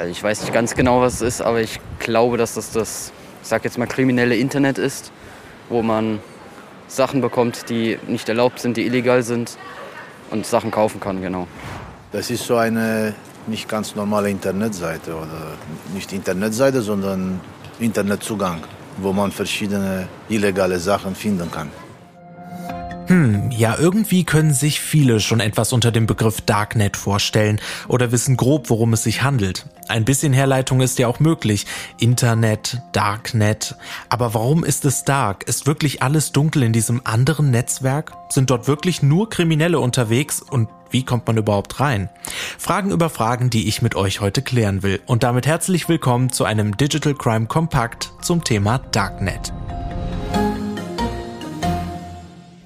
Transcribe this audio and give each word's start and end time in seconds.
Also 0.00 0.12
ich 0.12 0.22
weiß 0.22 0.40
nicht 0.40 0.54
ganz 0.54 0.74
genau, 0.74 1.02
was 1.02 1.16
es 1.16 1.20
ist, 1.20 1.42
aber 1.42 1.60
ich 1.60 1.78
glaube, 1.98 2.38
dass 2.38 2.54
das 2.54 2.72
das, 2.72 3.12
ich 3.42 3.48
sag 3.48 3.64
jetzt 3.64 3.76
mal, 3.76 3.86
kriminelle 3.86 4.34
Internet 4.34 4.78
ist, 4.78 5.12
wo 5.68 5.82
man 5.82 6.20
Sachen 6.88 7.20
bekommt, 7.20 7.68
die 7.68 7.98
nicht 8.06 8.26
erlaubt 8.30 8.60
sind, 8.60 8.78
die 8.78 8.86
illegal 8.86 9.22
sind 9.22 9.58
und 10.30 10.46
Sachen 10.46 10.70
kaufen 10.70 11.00
kann, 11.00 11.20
genau. 11.20 11.46
Das 12.12 12.30
ist 12.30 12.46
so 12.46 12.56
eine 12.56 13.14
nicht 13.46 13.68
ganz 13.68 13.94
normale 13.94 14.30
Internetseite 14.30 15.14
oder 15.14 15.58
nicht 15.92 16.14
Internetseite, 16.14 16.80
sondern 16.80 17.38
Internetzugang, 17.78 18.62
wo 18.96 19.12
man 19.12 19.30
verschiedene 19.30 20.08
illegale 20.30 20.78
Sachen 20.78 21.14
finden 21.14 21.50
kann. 21.50 21.70
Hm, 23.10 23.50
ja, 23.50 23.76
irgendwie 23.76 24.22
können 24.22 24.54
sich 24.54 24.80
viele 24.80 25.18
schon 25.18 25.40
etwas 25.40 25.72
unter 25.72 25.90
dem 25.90 26.06
Begriff 26.06 26.42
Darknet 26.42 26.96
vorstellen 26.96 27.60
oder 27.88 28.12
wissen 28.12 28.36
grob, 28.36 28.70
worum 28.70 28.92
es 28.92 29.02
sich 29.02 29.24
handelt. 29.24 29.66
Ein 29.88 30.04
bisschen 30.04 30.32
Herleitung 30.32 30.80
ist 30.80 30.96
ja 31.00 31.08
auch 31.08 31.18
möglich. 31.18 31.66
Internet, 31.98 32.80
Darknet. 32.92 33.74
Aber 34.08 34.32
warum 34.34 34.62
ist 34.62 34.84
es 34.84 35.02
dark? 35.02 35.42
Ist 35.48 35.66
wirklich 35.66 36.04
alles 36.04 36.30
dunkel 36.30 36.62
in 36.62 36.72
diesem 36.72 37.00
anderen 37.02 37.50
Netzwerk? 37.50 38.12
Sind 38.28 38.48
dort 38.48 38.68
wirklich 38.68 39.02
nur 39.02 39.28
Kriminelle 39.28 39.80
unterwegs 39.80 40.40
und 40.40 40.68
wie 40.90 41.04
kommt 41.04 41.26
man 41.26 41.36
überhaupt 41.36 41.80
rein? 41.80 42.10
Fragen 42.58 42.92
über 42.92 43.10
Fragen, 43.10 43.50
die 43.50 43.66
ich 43.66 43.82
mit 43.82 43.96
euch 43.96 44.20
heute 44.20 44.40
klären 44.40 44.84
will. 44.84 45.00
Und 45.06 45.24
damit 45.24 45.48
herzlich 45.48 45.88
willkommen 45.88 46.30
zu 46.30 46.44
einem 46.44 46.76
Digital 46.76 47.14
Crime 47.14 47.46
Kompakt 47.46 48.12
zum 48.22 48.44
Thema 48.44 48.78
Darknet. 48.78 49.52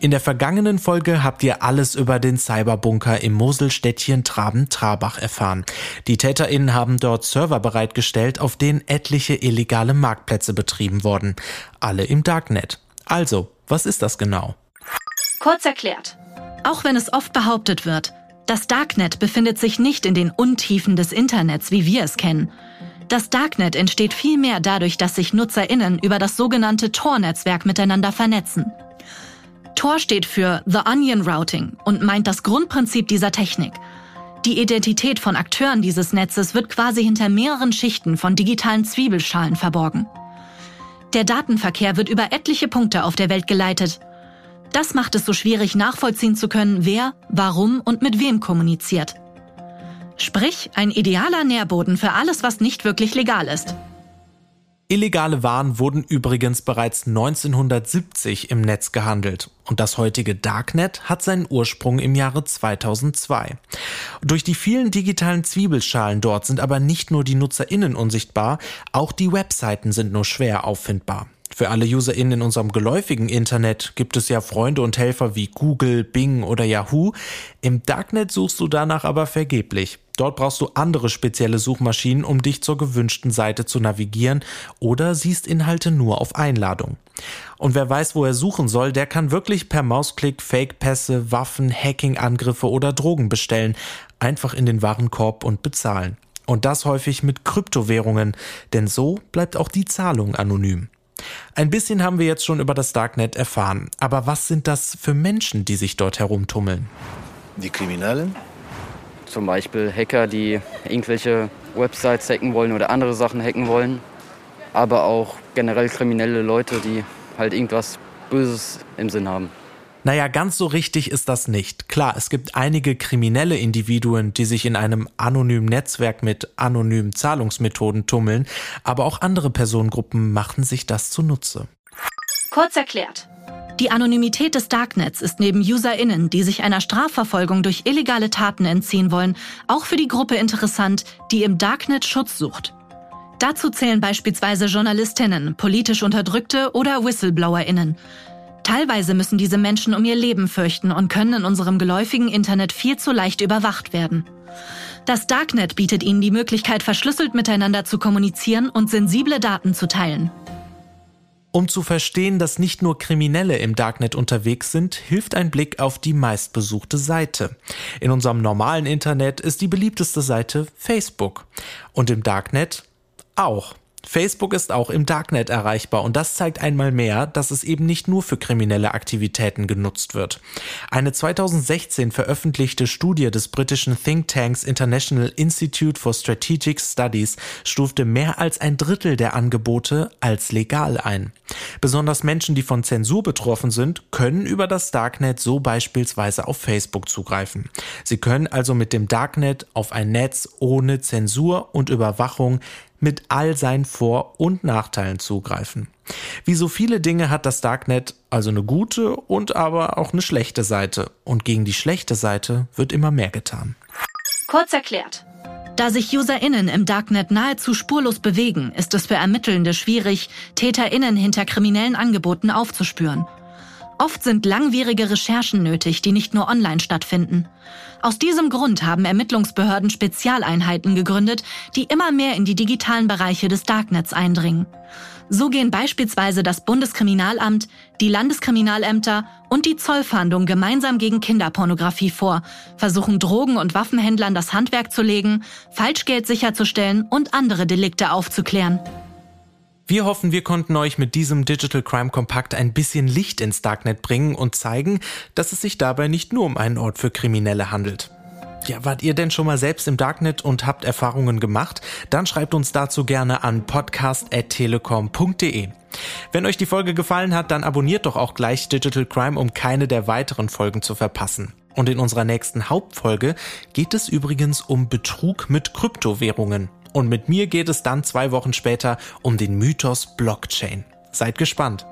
In 0.04 0.10
der 0.10 0.20
vergangenen 0.20 0.78
Folge 0.78 1.24
habt 1.24 1.42
ihr 1.42 1.62
alles 1.62 1.94
über 1.94 2.18
den 2.18 2.36
Cyberbunker 2.36 3.22
im 3.22 3.32
Moselstädtchen 3.32 4.22
Traben-Trabach 4.22 5.16
erfahren. 5.16 5.64
Die 6.08 6.18
TäterInnen 6.18 6.74
haben 6.74 6.98
dort 6.98 7.24
Server 7.24 7.58
bereitgestellt, 7.58 8.38
auf 8.38 8.56
denen 8.56 8.86
etliche 8.86 9.34
illegale 9.34 9.94
Marktplätze 9.94 10.52
betrieben 10.52 11.04
wurden. 11.04 11.36
Alle 11.80 12.04
im 12.04 12.22
Darknet. 12.22 12.80
Also, 13.06 13.50
was 13.66 13.86
ist 13.86 14.02
das 14.02 14.18
genau? 14.18 14.54
Kurz 15.40 15.64
erklärt. 15.64 16.18
Auch 16.64 16.84
wenn 16.84 16.96
es 16.96 17.10
oft 17.10 17.32
behauptet 17.32 17.86
wird, 17.86 18.12
das 18.44 18.66
Darknet 18.66 19.20
befindet 19.20 19.58
sich 19.58 19.78
nicht 19.78 20.04
in 20.04 20.12
den 20.12 20.28
Untiefen 20.28 20.96
des 20.96 21.12
Internets, 21.12 21.70
wie 21.70 21.86
wir 21.86 22.04
es 22.04 22.18
kennen. 22.18 22.52
Das 23.08 23.30
Darknet 23.30 23.74
entsteht 23.74 24.12
vielmehr 24.12 24.60
dadurch, 24.60 24.98
dass 24.98 25.14
sich 25.14 25.32
NutzerInnen 25.32 25.98
über 25.98 26.18
das 26.18 26.36
sogenannte 26.36 26.92
Tor-Netzwerk 26.92 27.64
miteinander 27.64 28.12
vernetzen. 28.12 28.70
Tor 29.74 29.98
steht 29.98 30.26
für 30.26 30.62
The 30.66 30.80
Onion 30.86 31.22
Routing 31.22 31.76
und 31.84 32.02
meint 32.02 32.26
das 32.26 32.42
Grundprinzip 32.42 33.08
dieser 33.08 33.32
Technik. 33.32 33.72
Die 34.44 34.60
Identität 34.60 35.18
von 35.18 35.36
Akteuren 35.36 35.82
dieses 35.82 36.12
Netzes 36.12 36.54
wird 36.54 36.68
quasi 36.68 37.02
hinter 37.02 37.28
mehreren 37.28 37.72
Schichten 37.72 38.16
von 38.16 38.36
digitalen 38.36 38.84
Zwiebelschalen 38.84 39.56
verborgen. 39.56 40.06
Der 41.14 41.24
Datenverkehr 41.24 41.96
wird 41.96 42.08
über 42.08 42.32
etliche 42.32 42.68
Punkte 42.68 43.04
auf 43.04 43.16
der 43.16 43.30
Welt 43.30 43.46
geleitet. 43.46 44.00
Das 44.72 44.92
macht 44.92 45.14
es 45.14 45.24
so 45.24 45.32
schwierig 45.32 45.74
nachvollziehen 45.74 46.36
zu 46.36 46.48
können, 46.48 46.84
wer, 46.84 47.14
warum 47.28 47.80
und 47.80 48.02
mit 48.02 48.18
wem 48.18 48.40
kommuniziert. 48.40 49.14
Sprich, 50.16 50.70
ein 50.74 50.90
idealer 50.90 51.44
Nährboden 51.44 51.96
für 51.96 52.12
alles, 52.12 52.42
was 52.42 52.60
nicht 52.60 52.84
wirklich 52.84 53.14
legal 53.14 53.46
ist. 53.46 53.74
Illegale 54.94 55.42
Waren 55.42 55.80
wurden 55.80 56.04
übrigens 56.04 56.62
bereits 56.62 57.08
1970 57.08 58.52
im 58.52 58.60
Netz 58.60 58.92
gehandelt 58.92 59.50
und 59.64 59.80
das 59.80 59.98
heutige 59.98 60.36
Darknet 60.36 61.08
hat 61.08 61.20
seinen 61.20 61.48
Ursprung 61.50 61.98
im 61.98 62.14
Jahre 62.14 62.44
2002. 62.44 63.56
Durch 64.22 64.44
die 64.44 64.54
vielen 64.54 64.92
digitalen 64.92 65.42
Zwiebelschalen 65.42 66.20
dort 66.20 66.46
sind 66.46 66.60
aber 66.60 66.78
nicht 66.78 67.10
nur 67.10 67.24
die 67.24 67.34
Nutzerinnen 67.34 67.96
unsichtbar, 67.96 68.60
auch 68.92 69.10
die 69.10 69.32
Webseiten 69.32 69.90
sind 69.90 70.12
nur 70.12 70.24
schwer 70.24 70.64
auffindbar. 70.64 71.26
Für 71.56 71.70
alle 71.70 71.86
UserInnen 71.86 72.40
in 72.40 72.42
unserem 72.42 72.72
geläufigen 72.72 73.28
Internet 73.28 73.92
gibt 73.94 74.16
es 74.16 74.28
ja 74.28 74.40
Freunde 74.40 74.82
und 74.82 74.98
Helfer 74.98 75.36
wie 75.36 75.46
Google, 75.46 76.02
Bing 76.02 76.42
oder 76.42 76.64
Yahoo. 76.64 77.12
Im 77.60 77.80
Darknet 77.84 78.32
suchst 78.32 78.58
du 78.58 78.66
danach 78.66 79.04
aber 79.04 79.28
vergeblich. 79.28 80.00
Dort 80.16 80.34
brauchst 80.34 80.60
du 80.60 80.70
andere 80.74 81.08
spezielle 81.08 81.60
Suchmaschinen, 81.60 82.24
um 82.24 82.42
dich 82.42 82.64
zur 82.64 82.76
gewünschten 82.76 83.30
Seite 83.30 83.66
zu 83.66 83.78
navigieren 83.78 84.40
oder 84.80 85.14
siehst 85.14 85.46
Inhalte 85.46 85.92
nur 85.92 86.20
auf 86.20 86.34
Einladung. 86.34 86.96
Und 87.56 87.76
wer 87.76 87.88
weiß, 87.88 88.16
wo 88.16 88.24
er 88.24 88.34
suchen 88.34 88.66
soll, 88.66 88.90
der 88.90 89.06
kann 89.06 89.30
wirklich 89.30 89.68
per 89.68 89.84
Mausklick 89.84 90.42
Fake-Pässe, 90.42 91.30
Waffen, 91.30 91.72
Hacking-Angriffe 91.72 92.68
oder 92.68 92.92
Drogen 92.92 93.28
bestellen, 93.28 93.76
einfach 94.18 94.54
in 94.54 94.66
den 94.66 94.82
Warenkorb 94.82 95.44
und 95.44 95.62
bezahlen. 95.62 96.16
Und 96.46 96.64
das 96.64 96.84
häufig 96.84 97.22
mit 97.22 97.44
Kryptowährungen, 97.44 98.36
denn 98.72 98.88
so 98.88 99.20
bleibt 99.30 99.56
auch 99.56 99.68
die 99.68 99.84
Zahlung 99.84 100.34
anonym. 100.34 100.88
Ein 101.54 101.70
bisschen 101.70 102.02
haben 102.02 102.18
wir 102.18 102.26
jetzt 102.26 102.44
schon 102.44 102.60
über 102.60 102.74
das 102.74 102.92
Darknet 102.92 103.36
erfahren, 103.36 103.90
aber 103.98 104.26
was 104.26 104.48
sind 104.48 104.66
das 104.66 104.96
für 105.00 105.14
Menschen, 105.14 105.64
die 105.64 105.76
sich 105.76 105.96
dort 105.96 106.18
herumtummeln? 106.18 106.88
Die 107.56 107.70
Kriminellen? 107.70 108.34
Zum 109.26 109.46
Beispiel 109.46 109.92
Hacker, 109.92 110.26
die 110.26 110.60
irgendwelche 110.88 111.48
Websites 111.74 112.28
hacken 112.28 112.54
wollen 112.54 112.72
oder 112.72 112.90
andere 112.90 113.14
Sachen 113.14 113.42
hacken 113.42 113.66
wollen. 113.66 114.00
Aber 114.72 115.04
auch 115.04 115.36
generell 115.54 115.88
kriminelle 115.88 116.42
Leute, 116.42 116.80
die 116.80 117.04
halt 117.38 117.52
irgendwas 117.52 117.98
Böses 118.30 118.80
im 118.96 119.08
Sinn 119.08 119.28
haben. 119.28 119.50
Naja, 120.04 120.28
ganz 120.28 120.58
so 120.58 120.66
richtig 120.66 121.10
ist 121.10 121.30
das 121.30 121.48
nicht. 121.48 121.88
Klar, 121.88 122.14
es 122.16 122.28
gibt 122.28 122.54
einige 122.54 122.94
kriminelle 122.94 123.56
Individuen, 123.56 124.34
die 124.34 124.44
sich 124.44 124.66
in 124.66 124.76
einem 124.76 125.08
anonymen 125.16 125.64
Netzwerk 125.64 126.22
mit 126.22 126.50
anonymen 126.56 127.14
Zahlungsmethoden 127.14 128.04
tummeln, 128.04 128.46
aber 128.84 129.06
auch 129.06 129.22
andere 129.22 129.48
Personengruppen 129.48 130.30
machen 130.30 130.62
sich 130.62 130.84
das 130.86 131.08
zunutze. 131.08 131.68
Kurz 132.50 132.76
erklärt. 132.76 133.28
Die 133.80 133.90
Anonymität 133.90 134.54
des 134.54 134.68
Darknets 134.68 135.22
ist 135.22 135.40
neben 135.40 135.60
UserInnen, 135.60 136.30
die 136.30 136.42
sich 136.42 136.62
einer 136.62 136.82
Strafverfolgung 136.82 137.62
durch 137.62 137.82
illegale 137.84 138.30
Taten 138.30 138.66
entziehen 138.66 139.10
wollen, 139.10 139.36
auch 139.66 139.86
für 139.86 139.96
die 139.96 140.06
Gruppe 140.06 140.36
interessant, 140.36 141.04
die 141.32 141.42
im 141.42 141.58
Darknet 141.58 142.04
Schutz 142.04 142.38
sucht. 142.38 142.74
Dazu 143.40 143.70
zählen 143.70 144.00
beispielsweise 144.00 144.66
Journalistinnen, 144.66 145.56
politisch 145.56 146.02
Unterdrückte 146.04 146.70
oder 146.74 147.04
WhistleblowerInnen. 147.04 147.96
Teilweise 148.64 149.14
müssen 149.14 149.38
diese 149.38 149.58
Menschen 149.58 149.94
um 149.94 150.04
ihr 150.04 150.16
Leben 150.16 150.48
fürchten 150.48 150.90
und 150.90 151.08
können 151.08 151.34
in 151.34 151.44
unserem 151.44 151.78
geläufigen 151.78 152.28
Internet 152.28 152.72
viel 152.72 152.96
zu 152.96 153.12
leicht 153.12 153.40
überwacht 153.40 153.92
werden. 153.92 154.24
Das 155.04 155.26
Darknet 155.26 155.76
bietet 155.76 156.02
ihnen 156.02 156.22
die 156.22 156.30
Möglichkeit, 156.30 156.82
verschlüsselt 156.82 157.34
miteinander 157.34 157.84
zu 157.84 157.98
kommunizieren 157.98 158.70
und 158.70 158.90
sensible 158.90 159.38
Daten 159.38 159.74
zu 159.74 159.86
teilen. 159.86 160.30
Um 161.52 161.68
zu 161.68 161.82
verstehen, 161.82 162.40
dass 162.40 162.58
nicht 162.58 162.82
nur 162.82 162.98
Kriminelle 162.98 163.58
im 163.58 163.76
Darknet 163.76 164.16
unterwegs 164.16 164.72
sind, 164.72 164.96
hilft 164.96 165.36
ein 165.36 165.52
Blick 165.52 165.78
auf 165.78 166.00
die 166.00 166.14
meistbesuchte 166.14 166.98
Seite. 166.98 167.56
In 168.00 168.10
unserem 168.10 168.42
normalen 168.42 168.86
Internet 168.86 169.40
ist 169.40 169.60
die 169.60 169.68
beliebteste 169.68 170.20
Seite 170.20 170.66
Facebook 170.76 171.46
und 171.92 172.10
im 172.10 172.24
Darknet 172.24 172.82
auch. 173.36 173.74
Facebook 174.06 174.52
ist 174.52 174.72
auch 174.72 174.90
im 174.90 175.06
Darknet 175.06 175.50
erreichbar 175.50 176.04
und 176.04 176.16
das 176.16 176.34
zeigt 176.34 176.60
einmal 176.60 176.92
mehr, 176.92 177.26
dass 177.26 177.50
es 177.50 177.64
eben 177.64 177.86
nicht 177.86 178.08
nur 178.08 178.22
für 178.22 178.36
kriminelle 178.36 178.94
Aktivitäten 178.94 179.66
genutzt 179.66 180.14
wird. 180.14 180.40
Eine 180.90 181.12
2016 181.12 182.12
veröffentlichte 182.12 182.86
Studie 182.86 183.30
des 183.30 183.48
britischen 183.48 183.96
Thinktanks 184.00 184.64
International 184.64 185.32
Institute 185.36 186.00
for 186.00 186.14
Strategic 186.14 186.80
Studies 186.80 187.36
stufte 187.64 188.04
mehr 188.04 188.38
als 188.38 188.60
ein 188.60 188.76
Drittel 188.76 189.16
der 189.16 189.34
Angebote 189.34 190.10
als 190.20 190.52
legal 190.52 190.98
ein. 190.98 191.32
Besonders 191.80 192.22
Menschen, 192.22 192.54
die 192.54 192.62
von 192.62 192.82
Zensur 192.84 193.22
betroffen 193.22 193.70
sind, 193.70 194.10
können 194.10 194.46
über 194.46 194.66
das 194.66 194.90
Darknet 194.90 195.40
so 195.40 195.60
beispielsweise 195.60 196.46
auf 196.46 196.56
Facebook 196.56 197.08
zugreifen. 197.08 197.70
Sie 198.04 198.18
können 198.18 198.46
also 198.46 198.74
mit 198.74 198.92
dem 198.92 199.08
Darknet 199.08 199.66
auf 199.74 199.92
ein 199.92 200.10
Netz 200.12 200.48
ohne 200.60 201.00
Zensur 201.00 201.74
und 201.74 201.90
Überwachung 201.90 202.60
mit 203.00 203.22
all 203.28 203.56
seinen 203.56 203.84
Vor- 203.84 204.40
und 204.40 204.64
Nachteilen 204.64 205.18
zugreifen. 205.18 205.88
Wie 206.44 206.54
so 206.54 206.68
viele 206.68 207.00
Dinge 207.00 207.30
hat 207.30 207.46
das 207.46 207.60
Darknet 207.60 208.14
also 208.30 208.50
eine 208.50 208.62
gute 208.62 209.16
und 209.16 209.56
aber 209.56 209.98
auch 209.98 210.12
eine 210.12 210.22
schlechte 210.22 210.64
Seite. 210.64 211.10
Und 211.24 211.44
gegen 211.44 211.64
die 211.64 211.72
schlechte 211.72 212.14
Seite 212.14 212.66
wird 212.74 212.92
immer 212.92 213.10
mehr 213.10 213.30
getan. 213.30 213.76
Kurz 214.48 214.72
erklärt. 214.72 215.24
Da 215.76 215.90
sich 215.90 216.16
UserInnen 216.16 216.68
im 216.68 216.84
Darknet 216.84 217.32
nahezu 217.32 217.74
spurlos 217.74 218.20
bewegen, 218.20 218.72
ist 218.76 218.94
es 218.94 219.06
für 219.06 219.14
Ermittelnde 219.14 219.74
schwierig, 219.74 220.28
TäterInnen 220.54 221.16
hinter 221.16 221.44
kriminellen 221.44 221.96
Angeboten 221.96 222.50
aufzuspüren. 222.50 223.26
Oft 223.98 224.22
sind 224.22 224.44
langwierige 224.44 225.10
Recherchen 225.10 225.62
nötig, 225.62 226.02
die 226.02 226.12
nicht 226.12 226.34
nur 226.34 226.48
online 226.48 226.80
stattfinden. 226.80 227.48
Aus 228.02 228.18
diesem 228.18 228.50
Grund 228.50 228.82
haben 228.82 229.04
Ermittlungsbehörden 229.04 229.88
Spezialeinheiten 229.88 230.94
gegründet, 230.94 231.42
die 231.76 231.84
immer 231.84 232.12
mehr 232.12 232.34
in 232.34 232.44
die 232.44 232.54
digitalen 232.54 233.08
Bereiche 233.08 233.48
des 233.48 233.62
Darknets 233.62 234.12
eindringen. 234.12 234.66
So 235.30 235.48
gehen 235.48 235.70
beispielsweise 235.70 236.42
das 236.42 236.64
Bundeskriminalamt, 236.64 237.68
die 238.00 238.10
Landeskriminalämter 238.10 239.26
und 239.48 239.64
die 239.64 239.76
Zollfahndung 239.76 240.44
gemeinsam 240.44 240.98
gegen 240.98 241.20
Kinderpornografie 241.20 242.10
vor, 242.10 242.42
versuchen 242.76 243.18
Drogen- 243.18 243.56
und 243.56 243.74
Waffenhändlern 243.74 244.34
das 244.34 244.52
Handwerk 244.52 244.92
zu 244.92 245.02
legen, 245.02 245.44
Falschgeld 245.70 246.26
sicherzustellen 246.26 247.06
und 247.08 247.32
andere 247.32 247.66
Delikte 247.66 248.12
aufzuklären. 248.12 248.80
Wir 249.86 250.06
hoffen, 250.06 250.32
wir 250.32 250.42
konnten 250.42 250.76
euch 250.76 250.96
mit 250.96 251.14
diesem 251.14 251.44
Digital 251.44 251.82
Crime 251.82 252.08
Kompakt 252.08 252.54
ein 252.54 252.72
bisschen 252.72 253.06
Licht 253.06 253.42
ins 253.42 253.60
Darknet 253.60 254.00
bringen 254.00 254.34
und 254.34 254.54
zeigen, 254.54 254.98
dass 255.34 255.52
es 255.52 255.60
sich 255.60 255.76
dabei 255.76 256.08
nicht 256.08 256.32
nur 256.32 256.46
um 256.46 256.56
einen 256.56 256.78
Ort 256.78 256.96
für 256.96 257.10
Kriminelle 257.10 257.70
handelt. 257.70 258.10
Ja, 258.66 258.82
wart 258.86 259.02
ihr 259.02 259.12
denn 259.12 259.30
schon 259.30 259.44
mal 259.44 259.58
selbst 259.58 259.86
im 259.86 259.98
Darknet 259.98 260.40
und 260.40 260.66
habt 260.66 260.86
Erfahrungen 260.86 261.38
gemacht? 261.38 261.82
Dann 262.08 262.24
schreibt 262.24 262.54
uns 262.54 262.72
dazu 262.72 263.04
gerne 263.04 263.44
an 263.44 263.66
podcast.telekom.de. 263.66 265.68
Wenn 266.32 266.46
euch 266.46 266.56
die 266.56 266.64
Folge 266.64 266.94
gefallen 266.94 267.34
hat, 267.34 267.50
dann 267.50 267.62
abonniert 267.62 268.06
doch 268.06 268.16
auch 268.16 268.32
gleich 268.32 268.70
Digital 268.70 269.04
Crime, 269.04 269.38
um 269.38 269.52
keine 269.52 269.86
der 269.86 270.06
weiteren 270.06 270.48
Folgen 270.48 270.80
zu 270.80 270.94
verpassen. 270.94 271.52
Und 271.74 271.90
in 271.90 271.98
unserer 271.98 272.24
nächsten 272.24 272.70
Hauptfolge 272.70 273.34
geht 273.74 273.92
es 273.92 274.08
übrigens 274.08 274.62
um 274.62 274.88
Betrug 274.88 275.50
mit 275.50 275.74
Kryptowährungen. 275.74 276.70
Und 276.94 277.08
mit 277.08 277.28
mir 277.28 277.48
geht 277.48 277.68
es 277.68 277.82
dann 277.82 278.04
zwei 278.04 278.30
Wochen 278.30 278.52
später 278.52 278.98
um 279.20 279.36
den 279.36 279.58
Mythos 279.58 280.16
Blockchain. 280.16 280.84
Seid 281.10 281.38
gespannt. 281.38 281.84